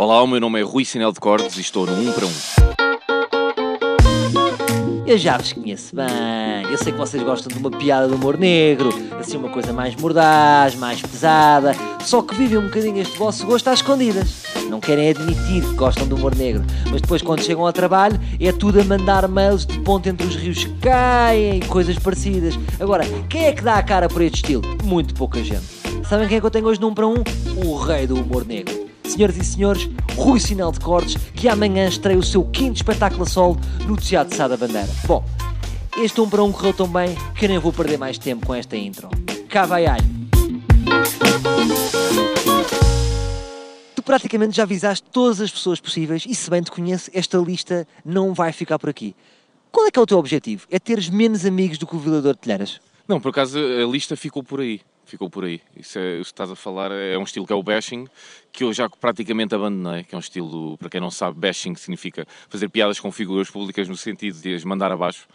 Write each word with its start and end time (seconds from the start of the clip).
Olá, 0.00 0.22
o 0.22 0.28
meu 0.28 0.38
nome 0.38 0.60
é 0.60 0.62
Rui 0.62 0.84
Sinel 0.84 1.10
de 1.10 1.18
Cordes 1.18 1.56
e 1.56 1.60
estou 1.60 1.84
no 1.84 1.92
1 1.92 2.12
para 2.12 2.24
1. 2.24 2.30
Eu 5.04 5.18
já 5.18 5.36
vos 5.36 5.52
conheço 5.52 5.96
bem. 5.96 6.06
Eu 6.70 6.78
sei 6.78 6.92
que 6.92 6.98
vocês 6.98 7.20
gostam 7.20 7.48
de 7.48 7.58
uma 7.58 7.68
piada 7.68 8.06
de 8.06 8.14
humor 8.14 8.38
negro, 8.38 8.90
assim 9.18 9.36
uma 9.36 9.48
coisa 9.48 9.72
mais 9.72 9.96
mordaz, 9.96 10.76
mais 10.76 11.02
pesada, 11.02 11.72
só 12.04 12.22
que 12.22 12.32
vivem 12.36 12.58
um 12.58 12.66
bocadinho 12.66 12.96
este 12.98 13.18
vosso 13.18 13.44
gosto 13.44 13.66
às 13.66 13.80
escondidas. 13.80 14.44
Não 14.70 14.78
querem 14.78 15.10
admitir 15.10 15.64
que 15.64 15.74
gostam 15.74 16.06
de 16.06 16.14
humor 16.14 16.32
negro, 16.36 16.62
mas 16.92 17.00
depois 17.00 17.20
quando 17.20 17.42
chegam 17.42 17.66
ao 17.66 17.72
trabalho 17.72 18.20
é 18.38 18.52
tudo 18.52 18.80
a 18.80 18.84
mandar 18.84 19.26
mails 19.26 19.66
de 19.66 19.80
ponto 19.80 20.08
entre 20.08 20.24
os 20.24 20.36
rios 20.36 20.62
que 20.62 20.74
caem 20.74 21.58
coisas 21.62 21.98
parecidas. 21.98 22.56
Agora, 22.78 23.04
quem 23.28 23.46
é 23.46 23.52
que 23.52 23.64
dá 23.64 23.74
a 23.74 23.82
cara 23.82 24.08
por 24.08 24.22
este 24.22 24.36
estilo? 24.36 24.62
Muito 24.84 25.12
pouca 25.14 25.42
gente. 25.42 25.66
Sabem 26.08 26.28
quem 26.28 26.36
é 26.36 26.40
que 26.40 26.46
eu 26.46 26.52
tenho 26.52 26.66
hoje 26.66 26.78
1 26.80 26.94
para 26.94 27.08
1? 27.08 27.14
O 27.66 27.74
rei 27.74 28.06
do 28.06 28.14
humor 28.14 28.46
negro. 28.46 28.87
Senhoras 29.08 29.38
e 29.38 29.44
senhores, 29.44 29.88
Rui 30.14 30.38
Sinal 30.38 30.70
de 30.70 30.80
Cortes, 30.80 31.16
que 31.34 31.48
amanhã 31.48 31.88
estreia 31.88 32.18
o 32.18 32.22
seu 32.22 32.44
quinto 32.44 32.76
espetáculo 32.76 33.22
a 33.22 33.26
solo 33.26 33.58
no 33.86 33.96
Teatro 33.96 34.36
Sá 34.36 34.46
da 34.46 34.56
Bandeira. 34.56 34.88
Bom, 35.06 35.24
este 35.96 36.20
1 36.20 36.28
para 36.28 36.42
1 36.42 36.52
correu 36.52 36.74
tão 36.74 36.86
bem 36.86 37.16
que 37.34 37.48
nem 37.48 37.58
vou 37.58 37.72
perder 37.72 37.98
mais 37.98 38.18
tempo 38.18 38.46
com 38.46 38.54
esta 38.54 38.76
intro. 38.76 39.08
Cá 39.48 39.64
vai 39.64 39.86
alho. 39.86 40.04
Tu 43.96 44.02
praticamente 44.02 44.56
já 44.56 44.64
avisaste 44.64 45.08
todas 45.10 45.40
as 45.40 45.50
pessoas 45.50 45.80
possíveis 45.80 46.24
e 46.28 46.34
se 46.34 46.50
bem 46.50 46.62
te 46.62 46.70
conheço, 46.70 47.10
esta 47.14 47.38
lista 47.38 47.88
não 48.04 48.34
vai 48.34 48.52
ficar 48.52 48.78
por 48.78 48.90
aqui. 48.90 49.16
Qual 49.72 49.86
é 49.86 49.90
que 49.90 49.98
é 49.98 50.02
o 50.02 50.06
teu 50.06 50.18
objetivo? 50.18 50.66
É 50.70 50.78
teres 50.78 51.08
menos 51.08 51.46
amigos 51.46 51.78
do 51.78 51.86
que 51.86 51.96
o 51.96 51.98
violador 51.98 52.34
de 52.34 52.40
telheiras? 52.40 52.78
Não, 53.08 53.18
por 53.18 53.30
acaso 53.30 53.58
a 53.58 53.90
lista 53.90 54.14
ficou 54.16 54.42
por 54.42 54.60
aí. 54.60 54.82
Ficou 55.08 55.30
por 55.30 55.46
aí. 55.46 55.62
Isso, 55.74 55.98
é, 55.98 56.16
isso 56.16 56.24
estás 56.24 56.50
a 56.50 56.54
falar 56.54 56.92
é 56.92 57.16
um 57.16 57.22
estilo 57.22 57.46
que 57.46 57.52
é 57.54 57.56
o 57.56 57.62
bashing, 57.62 58.06
que 58.52 58.62
eu 58.62 58.74
já 58.74 58.90
praticamente 58.90 59.54
abandonei, 59.54 60.04
que 60.04 60.14
é 60.14 60.18
um 60.18 60.20
estilo, 60.20 60.76
para 60.76 60.90
quem 60.90 61.00
não 61.00 61.10
sabe, 61.10 61.40
bashing 61.40 61.74
significa 61.76 62.26
fazer 62.46 62.68
piadas 62.68 63.00
com 63.00 63.10
figuras 63.10 63.48
públicas 63.48 63.88
no 63.88 63.96
sentido 63.96 64.38
de 64.38 64.54
as 64.54 64.64
mandar 64.64 64.92
abaixo. 64.92 65.26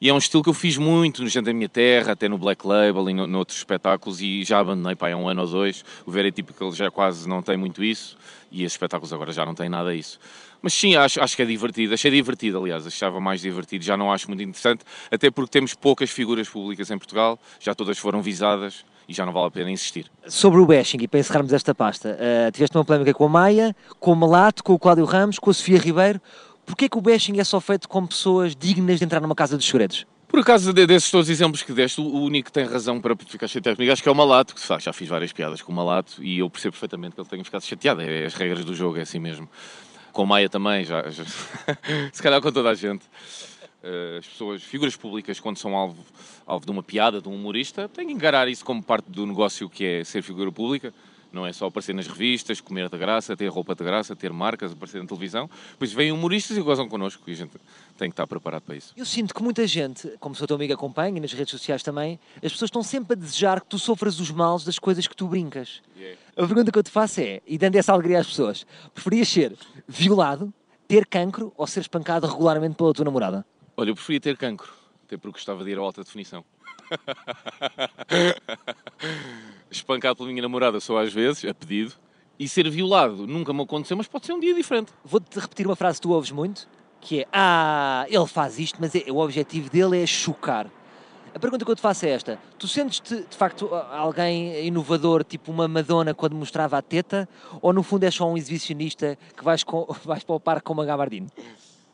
E 0.00 0.08
é 0.08 0.14
um 0.14 0.18
estilo 0.18 0.44
que 0.44 0.48
eu 0.48 0.54
fiz 0.54 0.76
muito 0.76 1.24
no 1.24 1.28
Gente 1.28 1.46
da 1.46 1.52
Minha 1.52 1.68
Terra, 1.68 2.12
até 2.12 2.28
no 2.28 2.38
Black 2.38 2.64
Label 2.64 3.10
e 3.10 3.14
no, 3.14 3.26
noutros 3.26 3.58
espetáculos, 3.58 4.20
e 4.20 4.44
já 4.44 4.60
abandonei 4.60 4.94
pá, 4.94 5.10
há 5.10 5.16
um 5.16 5.28
ano 5.28 5.40
ou 5.40 5.48
dois. 5.48 5.84
O 6.06 6.12
Very 6.12 6.30
Typical 6.30 6.70
já 6.70 6.88
quase 6.88 7.28
não 7.28 7.42
tem 7.42 7.56
muito 7.56 7.82
isso, 7.82 8.16
e 8.52 8.62
esses 8.62 8.74
espetáculos 8.74 9.12
agora 9.12 9.32
já 9.32 9.44
não 9.44 9.56
têm 9.56 9.68
nada 9.68 9.92
disso. 9.92 10.20
Mas 10.62 10.72
sim, 10.72 10.94
acho, 10.94 11.20
acho 11.20 11.34
que 11.34 11.42
é 11.42 11.44
divertido. 11.44 11.94
Achei 11.94 12.12
divertido, 12.12 12.58
aliás, 12.58 12.86
achava 12.86 13.20
mais 13.20 13.40
divertido. 13.40 13.84
Já 13.84 13.96
não 13.96 14.12
acho 14.12 14.28
muito 14.28 14.42
interessante, 14.44 14.84
até 15.10 15.32
porque 15.32 15.50
temos 15.50 15.74
poucas 15.74 16.10
figuras 16.10 16.48
públicas 16.48 16.88
em 16.92 16.98
Portugal, 16.98 17.36
já 17.58 17.74
todas 17.74 17.98
foram 17.98 18.22
visadas 18.22 18.84
e 19.08 19.14
já 19.14 19.24
não 19.24 19.32
vale 19.32 19.46
a 19.46 19.50
pena 19.50 19.70
insistir. 19.70 20.10
Sobre 20.26 20.60
o 20.60 20.66
bashing, 20.66 20.98
e 21.00 21.08
para 21.08 21.20
encerrarmos 21.20 21.52
esta 21.52 21.74
pasta, 21.74 22.18
uh, 22.18 22.50
tiveste 22.50 22.76
uma 22.76 22.84
polémica 22.84 23.14
com 23.14 23.24
a 23.24 23.28
Maia, 23.28 23.76
com 24.00 24.12
o 24.12 24.16
Malato, 24.16 24.64
com 24.64 24.74
o 24.74 24.78
Cláudio 24.78 25.04
Ramos, 25.04 25.38
com 25.38 25.50
a 25.50 25.54
Sofia 25.54 25.78
Ribeiro. 25.78 26.20
Porquê 26.64 26.88
que 26.88 26.98
o 26.98 27.00
bashing 27.00 27.38
é 27.38 27.44
só 27.44 27.60
feito 27.60 27.88
com 27.88 28.04
pessoas 28.06 28.56
dignas 28.56 28.98
de 28.98 29.04
entrar 29.04 29.20
numa 29.20 29.34
casa 29.34 29.56
dos 29.56 29.66
segredos? 29.66 30.04
Por 30.28 30.40
acaso, 30.40 30.72
desses 30.72 31.10
todos 31.10 31.28
os 31.28 31.30
exemplos 31.30 31.62
que 31.62 31.72
deste, 31.72 32.00
o 32.00 32.04
único 32.04 32.46
que 32.46 32.52
tem 32.52 32.66
razão 32.66 33.00
para 33.00 33.14
ficar 33.16 33.46
chateado 33.46 33.76
comigo 33.76 33.92
acho 33.92 34.02
que 34.02 34.08
é 34.08 34.12
o 34.12 34.14
Malato, 34.14 34.54
que 34.54 34.60
já 34.80 34.92
fiz 34.92 35.08
várias 35.08 35.32
piadas 35.32 35.62
com 35.62 35.70
o 35.70 35.74
Malato 35.74 36.22
e 36.22 36.40
eu 36.40 36.50
percebo 36.50 36.72
perfeitamente 36.72 37.14
que 37.14 37.20
ele 37.20 37.28
tenha 37.28 37.44
ficado 37.44 37.64
chateado. 37.64 38.02
É 38.02 38.26
as 38.26 38.34
regras 38.34 38.64
do 38.64 38.74
jogo, 38.74 38.98
é 38.98 39.02
assim 39.02 39.20
mesmo. 39.20 39.48
Com 40.12 40.22
a 40.22 40.26
Maia 40.26 40.48
também, 40.48 40.84
já, 40.84 41.08
já 41.10 41.24
se 42.12 42.22
calhar 42.22 42.40
com 42.40 42.50
toda 42.50 42.70
a 42.70 42.74
gente. 42.74 43.04
Eh, 43.86 44.18
as 44.18 44.26
pessoas, 44.26 44.62
figuras 44.64 44.96
públicas, 44.96 45.38
quando 45.38 45.58
são 45.58 45.76
alvo, 45.76 46.04
alvo 46.44 46.66
de 46.66 46.72
uma 46.72 46.82
piada, 46.82 47.20
de 47.20 47.28
um 47.28 47.34
humorista, 47.34 47.88
têm 47.88 48.08
que 48.08 48.12
encarar 48.12 48.48
isso 48.48 48.64
como 48.64 48.82
parte 48.82 49.08
do 49.08 49.24
negócio 49.24 49.70
que 49.70 49.84
é 49.84 50.04
ser 50.04 50.22
figura 50.22 50.50
pública. 50.50 50.92
Não 51.32 51.46
é 51.46 51.52
só 51.52 51.66
aparecer 51.66 51.94
nas 51.94 52.06
revistas, 52.06 52.60
comer 52.60 52.88
de 52.88 52.98
graça, 52.98 53.36
ter 53.36 53.46
roupa 53.46 53.74
de 53.76 53.84
graça, 53.84 54.16
ter 54.16 54.32
marcas, 54.32 54.72
aparecer 54.72 55.00
na 55.00 55.06
televisão. 55.06 55.48
Depois 55.72 55.92
vêm 55.92 56.10
humoristas 56.10 56.56
e 56.56 56.60
gozam 56.60 56.88
connosco 56.88 57.22
e 57.28 57.32
a 57.32 57.36
gente 57.36 57.52
tem 57.96 58.08
que 58.08 58.14
estar 58.14 58.26
preparado 58.26 58.62
para 58.62 58.74
isso. 58.74 58.92
Eu 58.96 59.04
sinto 59.04 59.34
que 59.34 59.42
muita 59.42 59.66
gente, 59.66 60.08
como 60.18 60.34
o 60.34 60.46
teu 60.46 60.56
amigo 60.56 60.72
acompanha 60.72 61.18
e 61.18 61.20
nas 61.20 61.32
redes 61.32 61.50
sociais 61.50 61.82
também, 61.82 62.18
as 62.36 62.52
pessoas 62.52 62.68
estão 62.68 62.82
sempre 62.82 63.12
a 63.12 63.16
desejar 63.16 63.60
que 63.60 63.66
tu 63.66 63.78
sofras 63.78 64.18
os 64.18 64.30
males 64.30 64.64
das 64.64 64.78
coisas 64.78 65.06
que 65.06 65.14
tu 65.14 65.28
brincas. 65.28 65.82
Yeah. 65.96 66.18
A 66.36 66.46
pergunta 66.46 66.72
que 66.72 66.78
eu 66.78 66.82
te 66.82 66.90
faço 66.90 67.20
é, 67.20 67.40
e 67.46 67.58
dando 67.58 67.76
essa 67.76 67.92
alegria 67.92 68.18
às 68.18 68.26
pessoas, 68.26 68.66
preferias 68.94 69.28
ser 69.28 69.54
violado, 69.86 70.52
ter 70.88 71.06
cancro 71.06 71.52
ou 71.56 71.66
ser 71.66 71.80
espancado 71.80 72.26
regularmente 72.26 72.76
pela 72.76 72.92
tua 72.92 73.04
namorada? 73.04 73.44
Olha, 73.78 73.90
eu 73.90 73.94
preferia 73.94 74.20
ter 74.20 74.38
cancro, 74.38 74.72
até 75.04 75.18
porque 75.18 75.36
gostava 75.36 75.62
de 75.62 75.70
ir 75.70 75.78
à 75.78 75.82
alta 75.82 76.02
definição. 76.02 76.42
Espancado 79.70 80.16
pela 80.16 80.30
minha 80.30 80.40
namorada 80.40 80.80
só 80.80 80.96
às 80.96 81.12
vezes, 81.12 81.44
a 81.44 81.52
pedido, 81.52 81.92
e 82.38 82.48
ser 82.48 82.70
violado 82.70 83.26
nunca 83.26 83.52
me 83.52 83.62
aconteceu, 83.62 83.94
mas 83.94 84.08
pode 84.08 84.24
ser 84.24 84.32
um 84.32 84.40
dia 84.40 84.54
diferente. 84.54 84.90
Vou-te 85.04 85.38
repetir 85.38 85.66
uma 85.66 85.76
frase 85.76 85.98
que 85.98 86.04
tu 86.04 86.12
ouves 86.12 86.30
muito, 86.30 86.66
que 87.02 87.20
é 87.20 87.26
Ah, 87.30 88.06
ele 88.08 88.26
faz 88.26 88.58
isto, 88.58 88.78
mas 88.80 88.94
é, 88.94 89.04
o 89.10 89.18
objetivo 89.18 89.68
dele 89.68 90.02
é 90.02 90.06
chocar. 90.06 90.70
A 91.34 91.38
pergunta 91.38 91.66
que 91.66 91.70
eu 91.70 91.76
te 91.76 91.82
faço 91.82 92.06
é 92.06 92.10
esta: 92.10 92.38
tu 92.58 92.66
sentes-te 92.66 93.14
de 93.14 93.36
facto 93.36 93.74
alguém 93.74 94.66
inovador, 94.66 95.22
tipo 95.22 95.52
uma 95.52 95.68
Madonna 95.68 96.14
quando 96.14 96.34
mostrava 96.34 96.78
a 96.78 96.82
teta, 96.82 97.28
ou 97.60 97.74
no 97.74 97.82
fundo 97.82 98.04
és 98.04 98.14
só 98.14 98.26
um 98.26 98.38
exibicionista 98.38 99.18
que 99.36 99.44
vais, 99.44 99.62
com, 99.62 99.86
vais 100.02 100.24
para 100.24 100.34
o 100.34 100.40
parque 100.40 100.62
com 100.62 100.72
uma 100.72 100.86
gabardine? 100.86 101.28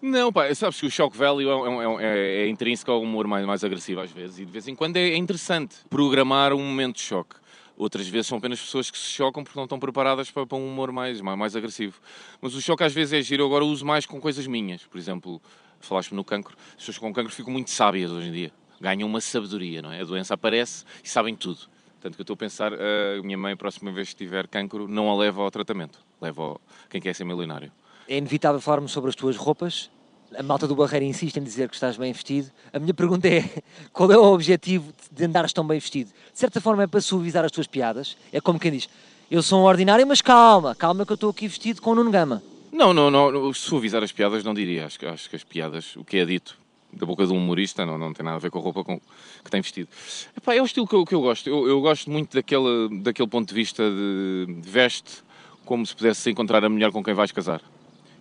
Não, 0.04 0.32
pá, 0.32 0.52
sabes 0.52 0.80
que 0.80 0.86
o 0.86 0.90
shock 0.90 1.16
value 1.16 1.48
é, 1.48 2.02
é, 2.02 2.06
é, 2.06 2.42
é 2.42 2.48
intrínseco 2.48 2.90
ao 2.90 3.00
humor 3.00 3.28
mais, 3.28 3.46
mais 3.46 3.62
agressivo 3.62 4.00
às 4.00 4.10
vezes 4.10 4.40
e 4.40 4.44
de 4.44 4.50
vez 4.50 4.66
em 4.66 4.74
quando 4.74 4.96
é, 4.96 5.10
é 5.10 5.16
interessante 5.16 5.76
programar 5.88 6.52
um 6.52 6.58
momento 6.58 6.96
de 6.96 7.02
choque. 7.02 7.36
Outras 7.76 8.08
vezes 8.08 8.26
são 8.26 8.38
apenas 8.38 8.60
pessoas 8.60 8.90
que 8.90 8.98
se 8.98 9.10
chocam 9.10 9.44
porque 9.44 9.56
não 9.56 9.62
estão 9.62 9.78
preparadas 9.78 10.28
para, 10.28 10.44
para 10.44 10.58
um 10.58 10.66
humor 10.66 10.90
mais, 10.90 11.20
mais, 11.20 11.38
mais, 11.38 11.54
agressivo. 11.54 12.00
Mas 12.40 12.52
o 12.52 12.60
choque 12.60 12.82
às 12.82 12.92
vezes 12.92 13.12
é 13.12 13.22
giro. 13.22 13.46
Agora 13.46 13.64
uso 13.64 13.86
mais 13.86 14.04
com 14.04 14.20
coisas 14.20 14.44
minhas. 14.44 14.84
Por 14.84 14.98
exemplo, 14.98 15.40
falaste-me 15.78 16.16
no 16.16 16.24
cancro. 16.24 16.56
As 16.70 16.78
pessoas 16.78 16.98
com 16.98 17.12
cancro 17.12 17.32
ficam 17.32 17.52
muito 17.52 17.70
sábias 17.70 18.10
hoje 18.10 18.28
em 18.28 18.32
dia. 18.32 18.52
Ganham 18.80 19.08
uma 19.08 19.20
sabedoria, 19.20 19.80
não 19.80 19.92
é? 19.92 20.00
A 20.00 20.04
doença 20.04 20.34
aparece 20.34 20.84
e 21.02 21.08
sabem 21.08 21.36
tudo. 21.36 21.60
Tanto 22.00 22.16
que 22.16 22.20
eu 22.20 22.24
estou 22.24 22.34
a 22.34 22.36
pensar, 22.36 22.72
a 22.74 23.22
minha 23.22 23.38
mãe, 23.38 23.52
a 23.52 23.56
próxima 23.56 23.92
vez 23.92 24.08
que 24.08 24.16
tiver 24.16 24.48
cancro, 24.48 24.88
não 24.88 25.08
a 25.08 25.16
leva 25.16 25.42
ao 25.42 25.50
tratamento. 25.50 26.00
Leva 26.20 26.42
ao... 26.42 26.60
quem 26.90 27.00
quer 27.00 27.14
ser 27.14 27.24
milionário 27.24 27.72
é 28.08 28.16
inevitável 28.16 28.60
falarmos 28.60 28.92
sobre 28.92 29.10
as 29.10 29.16
tuas 29.16 29.36
roupas. 29.36 29.90
A 30.36 30.42
malta 30.42 30.66
do 30.66 30.74
Barreiro 30.74 31.04
insiste 31.04 31.36
em 31.36 31.42
dizer 31.42 31.68
que 31.68 31.74
estás 31.74 31.96
bem 31.96 32.12
vestido. 32.12 32.50
A 32.72 32.78
minha 32.78 32.94
pergunta 32.94 33.28
é: 33.28 33.44
qual 33.92 34.10
é 34.10 34.16
o 34.16 34.32
objetivo 34.32 34.92
de 35.10 35.24
andares 35.24 35.52
tão 35.52 35.66
bem 35.66 35.78
vestido? 35.78 36.10
De 36.32 36.38
certa 36.38 36.60
forma 36.60 36.82
é 36.82 36.86
para 36.86 37.00
suavizar 37.00 37.44
as 37.44 37.52
tuas 37.52 37.66
piadas. 37.66 38.16
É 38.32 38.40
como 38.40 38.58
quem 38.58 38.72
diz: 38.72 38.88
eu 39.30 39.42
sou 39.42 39.60
um 39.60 39.64
ordinário, 39.64 40.06
mas 40.06 40.20
calma, 40.20 40.74
calma 40.74 41.06
que 41.06 41.12
eu 41.12 41.14
estou 41.14 41.30
aqui 41.30 41.48
vestido 41.48 41.80
com 41.80 41.90
o 41.90 41.94
Nuno 41.94 42.10
Gama. 42.10 42.42
Não, 42.72 42.94
não, 42.94 43.10
não. 43.10 43.52
Suavizar 43.52 44.02
as 44.02 44.12
piadas 44.12 44.42
não 44.42 44.54
diria. 44.54 44.86
Acho, 44.86 45.06
acho 45.06 45.28
que 45.28 45.36
as 45.36 45.44
piadas, 45.44 45.96
o 45.96 46.04
que 46.04 46.16
é 46.16 46.24
dito 46.24 46.58
da 46.92 47.06
boca 47.06 47.26
de 47.26 47.32
um 47.32 47.38
humorista, 47.38 47.86
não, 47.86 47.96
não 47.96 48.12
tem 48.12 48.24
nada 48.24 48.36
a 48.36 48.40
ver 48.40 48.50
com 48.50 48.58
a 48.58 48.62
roupa 48.62 48.84
com, 48.84 49.00
que 49.42 49.50
tem 49.50 49.60
vestido. 49.60 49.88
Epá, 50.36 50.54
é 50.54 50.60
o 50.60 50.64
estilo 50.64 50.86
que 50.86 50.94
eu, 50.94 51.04
que 51.04 51.14
eu 51.14 51.20
gosto. 51.20 51.48
Eu, 51.48 51.66
eu, 51.66 51.80
gosto 51.80 52.10
muito 52.10 52.34
daquele, 52.34 53.00
daquele 53.00 53.28
ponto 53.28 53.48
de 53.48 53.54
vista 53.54 53.82
de, 53.82 54.60
de 54.60 54.68
veste 54.68 55.22
como 55.64 55.86
se 55.86 55.96
pudesse 55.96 56.30
encontrar 56.30 56.64
a 56.64 56.68
mulher 56.68 56.90
com 56.90 57.02
quem 57.02 57.14
vais 57.14 57.32
casar. 57.32 57.62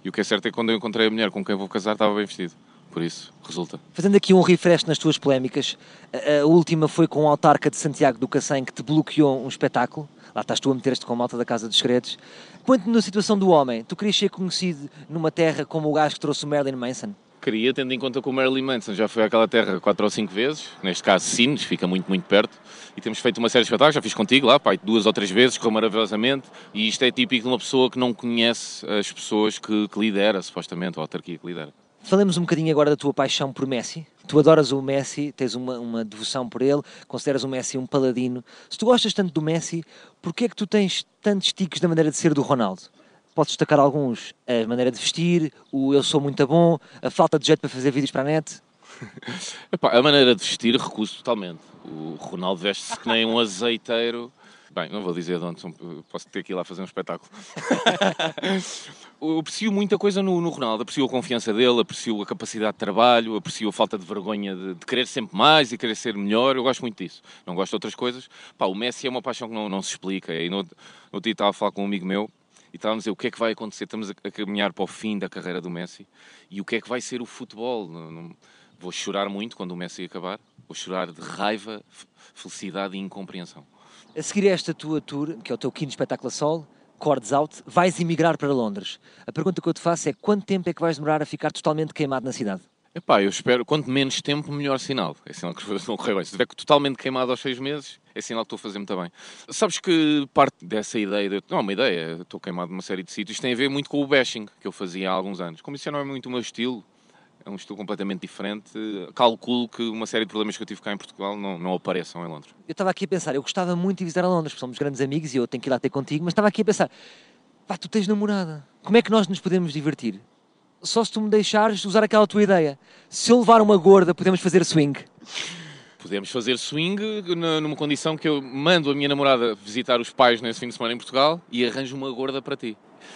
E 0.03 0.09
o 0.09 0.11
que 0.11 0.21
é 0.21 0.23
certo 0.23 0.47
é 0.47 0.49
que 0.49 0.55
quando 0.55 0.71
eu 0.71 0.77
encontrei 0.77 1.07
a 1.07 1.09
mulher 1.09 1.29
com 1.29 1.43
quem 1.43 1.55
vou 1.55 1.67
casar 1.67 1.93
estava 1.93 2.15
bem 2.15 2.25
vestido. 2.25 2.53
Por 2.91 3.01
isso, 3.01 3.31
resulta. 3.43 3.79
Fazendo 3.93 4.17
aqui 4.17 4.33
um 4.33 4.41
refresh 4.41 4.83
nas 4.83 4.97
tuas 4.97 5.17
polémicas, 5.17 5.77
a, 6.13 6.45
última 6.45 6.89
foi 6.89 7.07
com 7.07 7.23
o 7.23 7.27
autarca 7.27 7.69
de 7.69 7.77
Santiago 7.77 8.17
do 8.17 8.27
Cacém 8.27 8.65
que 8.65 8.73
te 8.73 8.83
bloqueou 8.83 9.43
um 9.43 9.47
espetáculo. 9.47 10.09
Lá 10.35 10.41
estás 10.41 10.59
tu 10.59 10.69
a 10.71 10.75
meter-te 10.75 11.05
com 11.05 11.13
a 11.13 11.15
malta 11.15 11.37
da 11.37 11.45
Casa 11.45 11.69
dos 11.69 11.77
Segredos. 11.77 12.19
Põe-te 12.65 12.89
na 12.89 13.01
situação 13.01 13.37
do 13.37 13.49
homem. 13.49 13.83
Tu 13.83 13.95
querias 13.95 14.17
ser 14.17 14.29
conhecido 14.29 14.89
numa 15.09 15.31
terra 15.31 15.63
como 15.63 15.89
o 15.89 15.93
gajo 15.93 16.15
que 16.15 16.19
trouxe 16.19 16.43
o 16.43 16.47
Marilyn 16.47 16.75
Manson? 16.75 17.13
Queria, 17.41 17.73
tendo 17.73 17.91
em 17.91 17.97
conta 17.97 18.21
que 18.21 18.29
o 18.29 18.31
Marilyn 18.31 18.61
Manson 18.61 18.93
já 18.93 19.07
foi 19.07 19.23
àquela 19.23 19.47
terra 19.47 19.79
quatro 19.79 20.05
ou 20.05 20.11
cinco 20.11 20.31
vezes, 20.31 20.67
neste 20.83 21.01
caso 21.01 21.25
Sines, 21.25 21.63
fica 21.63 21.87
muito, 21.87 22.07
muito 22.07 22.23
perto, 22.23 22.55
e 22.95 23.01
temos 23.01 23.17
feito 23.17 23.39
uma 23.39 23.49
série 23.49 23.63
de 23.63 23.65
espetáculos, 23.65 23.95
já 23.95 24.01
fiz 24.01 24.13
contigo 24.13 24.45
lá, 24.45 24.59
pai, 24.59 24.79
duas 24.81 25.07
ou 25.07 25.11
três 25.11 25.31
vezes, 25.31 25.57
correu 25.57 25.71
maravilhosamente, 25.71 26.47
e 26.71 26.87
isto 26.87 27.03
é 27.03 27.09
típico 27.09 27.41
de 27.41 27.47
uma 27.47 27.57
pessoa 27.57 27.89
que 27.89 27.97
não 27.97 28.13
conhece 28.13 28.85
as 28.87 29.11
pessoas 29.11 29.57
que, 29.57 29.87
que 29.87 29.99
lidera, 29.99 30.39
supostamente, 30.39 30.99
ou 30.99 31.01
a 31.01 31.05
autarquia 31.05 31.35
que 31.35 31.47
lidera. 31.47 31.73
Falemos 32.03 32.37
um 32.37 32.41
bocadinho 32.41 32.71
agora 32.71 32.91
da 32.91 32.95
tua 32.95 33.11
paixão 33.11 33.51
por 33.51 33.65
Messi. 33.65 34.05
Tu 34.27 34.37
adoras 34.37 34.71
o 34.71 34.79
Messi, 34.79 35.31
tens 35.31 35.55
uma, 35.55 35.79
uma 35.79 36.05
devoção 36.05 36.47
por 36.47 36.61
ele, 36.61 36.81
consideras 37.07 37.43
o 37.43 37.47
Messi 37.47 37.75
um 37.75 37.87
paladino. 37.87 38.43
Se 38.69 38.77
tu 38.77 38.85
gostas 38.85 39.13
tanto 39.13 39.33
do 39.33 39.41
Messi, 39.41 39.83
porquê 40.21 40.45
é 40.45 40.49
que 40.49 40.55
tu 40.55 40.67
tens 40.67 41.07
tantos 41.21 41.53
ticos 41.53 41.79
da 41.79 41.87
maneira 41.87 42.11
de 42.11 42.17
ser 42.17 42.33
do 42.33 42.41
Ronaldo? 42.41 42.83
Posso 43.33 43.49
destacar 43.49 43.79
alguns. 43.79 44.33
A 44.47 44.67
maneira 44.67 44.91
de 44.91 44.99
vestir, 44.99 45.53
o 45.71 45.93
eu 45.93 46.03
sou 46.03 46.19
muito 46.19 46.45
bom, 46.45 46.77
a 47.01 47.09
falta 47.09 47.39
de 47.39 47.47
jeito 47.47 47.59
para 47.59 47.69
fazer 47.69 47.91
vídeos 47.91 48.11
para 48.11 48.21
a 48.21 48.25
net. 48.25 48.61
Epá, 49.71 49.97
a 49.97 50.01
maneira 50.01 50.35
de 50.35 50.43
vestir 50.43 50.75
recuso 50.75 51.17
totalmente. 51.17 51.61
O 51.85 52.15
Ronaldo 52.19 52.61
veste-se 52.61 52.99
que 52.99 53.07
nem 53.07 53.25
um 53.25 53.39
azeiteiro. 53.39 54.31
Bem, 54.69 54.89
não 54.89 55.01
vou 55.01 55.13
dizer 55.13 55.37
de 55.37 55.43
onde, 55.43 55.61
posso 56.09 56.27
ter 56.29 56.43
que 56.43 56.53
ir 56.53 56.55
lá 56.55 56.63
fazer 56.63 56.81
um 56.81 56.85
espetáculo. 56.85 57.29
eu 59.21 59.39
aprecio 59.39 59.69
muita 59.69 59.97
coisa 59.97 60.23
no, 60.23 60.39
no, 60.39 60.49
Ronaldo, 60.49 60.83
aprecio 60.83 61.03
a 61.03 61.09
confiança 61.09 61.53
dele, 61.53 61.81
aprecio 61.81 62.21
a 62.21 62.25
capacidade 62.25 62.73
de 62.73 62.79
trabalho, 62.79 63.35
aprecio 63.35 63.67
a 63.67 63.71
falta 63.73 63.97
de 63.97 64.05
vergonha 64.05 64.55
de, 64.55 64.75
de, 64.75 64.85
querer 64.85 65.07
sempre 65.07 65.35
mais 65.35 65.73
e 65.73 65.77
querer 65.77 65.95
ser 65.95 66.15
melhor, 66.15 66.55
eu 66.55 66.63
gosto 66.63 66.81
muito 66.81 67.03
disso. 67.03 67.21
Não 67.45 67.53
gosto 67.53 67.71
de 67.71 67.75
outras 67.75 67.95
coisas. 67.95 68.29
Pá, 68.57 68.65
o 68.65 68.73
Messi 68.73 69.07
é 69.07 69.09
uma 69.09 69.21
paixão 69.21 69.49
que 69.49 69.53
não, 69.53 69.67
não 69.67 69.81
se 69.81 69.89
explica. 69.89 70.33
E 70.33 70.49
no, 70.49 70.65
no 71.11 71.19
dia 71.19 71.33
estava 71.33 71.49
a 71.49 71.53
falar 71.53 71.73
com 71.73 71.81
um 71.81 71.85
amigo 71.85 72.05
meu 72.05 72.31
e 72.73 72.77
estávamos 72.77 73.01
a 73.01 73.03
dizer 73.03 73.11
o 73.11 73.15
que 73.15 73.27
é 73.27 73.31
que 73.31 73.39
vai 73.39 73.51
acontecer. 73.51 73.85
Estamos 73.85 74.09
a, 74.09 74.31
caminhar 74.31 74.73
para 74.73 74.83
o 74.83 74.87
fim 74.87 75.17
da 75.17 75.29
carreira 75.29 75.59
do 75.59 75.69
Messi 75.69 76.07
e 76.49 76.61
o 76.61 76.65
que 76.65 76.75
é 76.75 76.81
que 76.81 76.89
vai 76.89 77.01
ser 77.01 77.21
o 77.21 77.25
futebol. 77.25 77.87
Não, 77.87 78.35
vou 78.79 78.91
chorar 78.91 79.29
muito 79.29 79.55
quando 79.55 79.71
o 79.71 79.75
Messi 79.75 80.05
acabar, 80.05 80.39
vou 80.67 80.75
chorar 80.75 81.11
de 81.11 81.21
raiva, 81.21 81.83
felicidade 82.33 82.95
e 82.95 82.99
incompreensão. 82.99 83.65
A 84.15 84.21
seguir 84.21 84.47
a 84.49 84.51
esta 84.51 84.73
tua 84.73 84.99
tour, 84.99 85.37
que 85.43 85.51
é 85.51 85.55
o 85.55 85.57
teu 85.57 85.71
quinto 85.71 85.89
espetáculo 85.89 86.27
a 86.27 86.31
sol, 86.31 86.67
Cordes 86.97 87.33
Out, 87.33 87.63
vais 87.65 87.99
emigrar 87.99 88.37
para 88.37 88.51
Londres. 88.53 88.99
A 89.25 89.31
pergunta 89.31 89.61
que 89.61 89.67
eu 89.67 89.73
te 89.73 89.81
faço 89.81 90.09
é 90.09 90.13
quanto 90.13 90.45
tempo 90.45 90.69
é 90.69 90.73
que 90.73 90.81
vais 90.81 90.97
demorar 90.97 91.21
a 91.21 91.25
ficar 91.25 91.51
totalmente 91.51 91.93
queimado 91.93 92.25
na 92.25 92.31
cidade? 92.31 92.61
Epá, 92.93 93.23
eu 93.23 93.29
espero, 93.29 93.63
quanto 93.63 93.89
menos 93.89 94.21
tempo, 94.21 94.51
melhor 94.51 94.77
sinal. 94.77 95.15
É 95.25 95.31
sinal 95.31 95.53
que 95.53 95.61
as 95.63 95.65
coisas 95.65 95.87
vão 95.87 95.95
correr 95.95 96.13
bem. 96.13 96.25
Se 96.25 96.31
estiver 96.31 96.45
totalmente 96.47 96.97
queimado 96.97 97.31
aos 97.31 97.39
seis 97.39 97.57
meses, 97.57 98.01
é 98.13 98.19
sinal 98.19 98.43
que 98.43 98.47
estou 98.47 98.57
a 98.57 98.59
fazer 98.59 98.79
muito 98.79 98.95
bem. 98.97 99.09
Sabes 99.49 99.79
que 99.79 100.27
parte 100.33 100.65
dessa 100.65 100.99
ideia, 100.99 101.29
de, 101.29 101.41
não, 101.49 101.61
uma 101.61 101.71
ideia, 101.71 102.17
estou 102.21 102.37
queimado 102.37 102.69
numa 102.69 102.81
série 102.81 103.01
de 103.01 103.11
sítios, 103.11 103.39
tem 103.39 103.53
a 103.53 103.55
ver 103.55 103.69
muito 103.69 103.89
com 103.89 104.03
o 104.03 104.05
bashing 104.05 104.45
que 104.59 104.67
eu 104.67 104.73
fazia 104.73 105.09
há 105.09 105.13
alguns 105.13 105.39
anos. 105.39 105.61
Como 105.61 105.75
isso 105.75 105.85
já 105.85 105.91
não 105.91 105.99
é 105.99 106.03
muito 106.03 106.25
o 106.25 106.29
meu 106.29 106.41
estilo, 106.41 106.83
é 107.45 107.49
um 107.49 107.55
estilo 107.55 107.77
completamente 107.77 108.21
diferente, 108.21 108.73
calculo 109.15 109.69
que 109.69 109.83
uma 109.83 110.05
série 110.05 110.25
de 110.25 110.29
problemas 110.29 110.57
que 110.57 110.63
eu 110.63 110.67
tive 110.67 110.81
cá 110.81 110.91
em 110.91 110.97
Portugal 110.97 111.37
não, 111.37 111.57
não 111.57 111.73
apareçam 111.73 112.25
em 112.25 112.27
Londres. 112.27 112.53
Eu 112.67 112.73
estava 112.73 112.89
aqui 112.89 113.05
a 113.05 113.07
pensar, 113.07 113.33
eu 113.33 113.41
gostava 113.41 113.73
muito 113.73 113.99
de 113.99 114.03
visitar 114.03 114.25
a 114.25 114.27
Londres, 114.27 114.59
somos 114.59 114.77
grandes 114.77 114.99
amigos 114.99 115.33
e 115.33 115.37
eu 115.37 115.47
tenho 115.47 115.61
que 115.61 115.69
ir 115.69 115.71
lá 115.71 115.79
ter 115.79 115.89
contigo, 115.89 116.25
mas 116.25 116.33
estava 116.33 116.49
aqui 116.49 116.61
a 116.61 116.65
pensar, 116.65 116.91
pá, 117.65 117.77
tu 117.77 117.87
tens 117.87 118.05
namorada, 118.05 118.67
como 118.83 118.97
é 118.97 119.01
que 119.01 119.09
nós 119.09 119.29
nos 119.29 119.39
podemos 119.39 119.71
divertir? 119.71 120.19
Só 120.81 121.03
se 121.03 121.11
tu 121.11 121.21
me 121.21 121.29
deixares 121.29 121.83
usar 121.85 122.03
aquela 122.03 122.27
tua 122.27 122.43
ideia. 122.43 122.77
Se 123.09 123.31
eu 123.31 123.39
levar 123.39 123.61
uma 123.61 123.77
gorda, 123.77 124.13
podemos 124.13 124.39
fazer 124.39 124.63
swing. 124.65 124.99
Podemos 125.99 126.31
fazer 126.31 126.57
swing 126.57 127.21
numa 127.61 127.75
condição 127.75 128.17
que 128.17 128.27
eu 128.27 128.41
mando 128.41 128.89
a 128.89 128.95
minha 128.95 129.07
namorada 129.07 129.55
visitar 129.55 129.99
os 129.99 130.09
pais 130.09 130.41
nesse 130.41 130.59
fim 130.59 130.67
de 130.67 130.73
semana 130.73 130.93
em 130.93 130.97
Portugal 130.97 131.39
e 131.51 131.65
arranjo 131.65 131.95
uma 131.95 132.09
gorda 132.11 132.41
para 132.41 132.55
ti. 132.55 132.75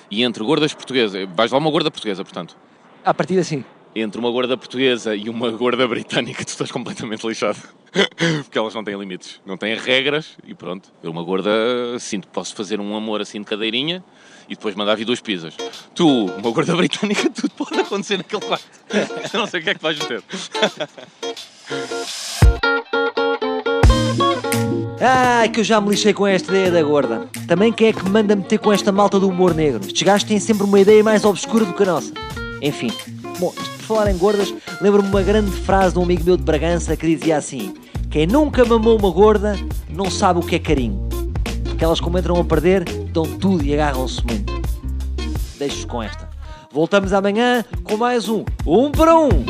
E 0.09 0.23
entre 0.23 0.43
gordas 0.43 0.73
portuguesas, 0.73 1.27
vais 1.35 1.51
lá 1.51 1.57
uma 1.57 1.71
gorda 1.71 1.89
portuguesa, 1.89 2.23
portanto. 2.23 2.55
A 3.03 3.13
partir 3.13 3.39
assim. 3.39 3.63
Entre 3.97 4.19
uma 4.19 4.29
gorda 4.29 4.57
portuguesa 4.57 5.15
e 5.15 5.29
uma 5.29 5.49
gorda 5.51 5.87
britânica, 5.87 6.43
tu 6.43 6.49
estás 6.49 6.69
completamente 6.69 7.25
lixado. 7.25 7.57
Porque 8.43 8.57
elas 8.57 8.73
não 8.73 8.83
têm 8.83 8.99
limites, 8.99 9.39
não 9.45 9.55
têm 9.55 9.73
regras 9.73 10.37
e 10.45 10.53
pronto. 10.53 10.91
Eu, 11.01 11.11
uma 11.11 11.23
gorda, 11.23 11.49
sinto 11.97 12.27
que 12.27 12.33
posso 12.33 12.53
fazer 12.53 12.81
um 12.81 12.93
amor 12.93 13.21
assim 13.21 13.39
de 13.39 13.45
cadeirinha 13.45 14.03
e 14.49 14.55
depois 14.55 14.75
mandar 14.75 14.95
vir 14.95 15.05
duas 15.05 15.21
pizzas. 15.21 15.55
Tu, 15.95 16.05
uma 16.05 16.51
gorda 16.51 16.75
britânica, 16.77 17.29
tudo 17.29 17.51
pode 17.51 17.79
acontecer 17.79 18.17
naquele 18.17 18.41
quarto. 18.41 18.65
Eu 19.33 19.39
não 19.39 19.47
sei 19.47 19.61
o 19.61 19.63
que 19.63 19.69
é 19.69 19.75
que 19.75 19.81
vais 19.81 19.97
ter. 19.97 20.21
Ai, 24.99 25.47
que 25.49 25.59
eu 25.59 25.63
já 25.63 25.79
me 25.79 25.89
lixei 25.89 26.13
com 26.13 26.25
esta 26.25 26.51
ideia 26.51 26.71
da 26.71 26.83
gorda. 26.83 27.29
Também 27.47 27.71
quem 27.71 27.89
é 27.89 27.93
que 27.93 28.03
me 28.03 28.09
manda 28.09 28.35
meter 28.35 28.59
com 28.59 28.73
esta 28.73 28.91
malta 28.91 29.19
do 29.19 29.29
humor 29.29 29.53
negro? 29.53 29.81
Estes 29.85 30.01
gajos 30.01 30.27
têm 30.27 30.39
sempre 30.39 30.65
uma 30.65 30.79
ideia 30.79 31.03
mais 31.03 31.23
obscura 31.23 31.63
do 31.63 31.73
que 31.73 31.83
a 31.83 31.85
nossa. 31.85 32.11
Enfim, 32.61 32.89
bom, 33.39 33.53
falar 33.85 34.11
em 34.11 34.17
gordas, 34.17 34.53
lembro-me 34.81 35.09
uma 35.09 35.21
grande 35.21 35.51
frase 35.51 35.93
de 35.93 35.99
um 35.99 36.03
amigo 36.03 36.23
meu 36.23 36.37
de 36.37 36.43
Bragança 36.43 36.95
que 36.97 37.15
dizia 37.15 37.37
assim: 37.37 37.73
Quem 38.09 38.27
nunca 38.27 38.65
mamou 38.65 38.97
uma 38.97 39.11
gorda 39.11 39.55
não 39.89 40.09
sabe 40.09 40.39
o 40.39 40.43
que 40.43 40.55
é 40.55 40.59
carinho 40.59 41.05
que 41.75 41.83
elas 41.83 41.99
como 41.99 42.17
entram 42.17 42.39
a 42.39 42.43
perder, 42.43 42.83
dão 43.11 43.23
tudo 43.23 43.63
e 43.63 43.73
agarram-se 43.73 44.25
muito. 44.25 44.53
Deixo-vos 45.57 45.85
com 45.85 46.01
esta. 46.01 46.29
Voltamos 46.71 47.13
amanhã 47.13 47.63
com 47.83 47.97
mais 47.97 48.27
um 48.27 48.43
Um 48.65 48.91
para 48.91 49.15
Um. 49.15 49.45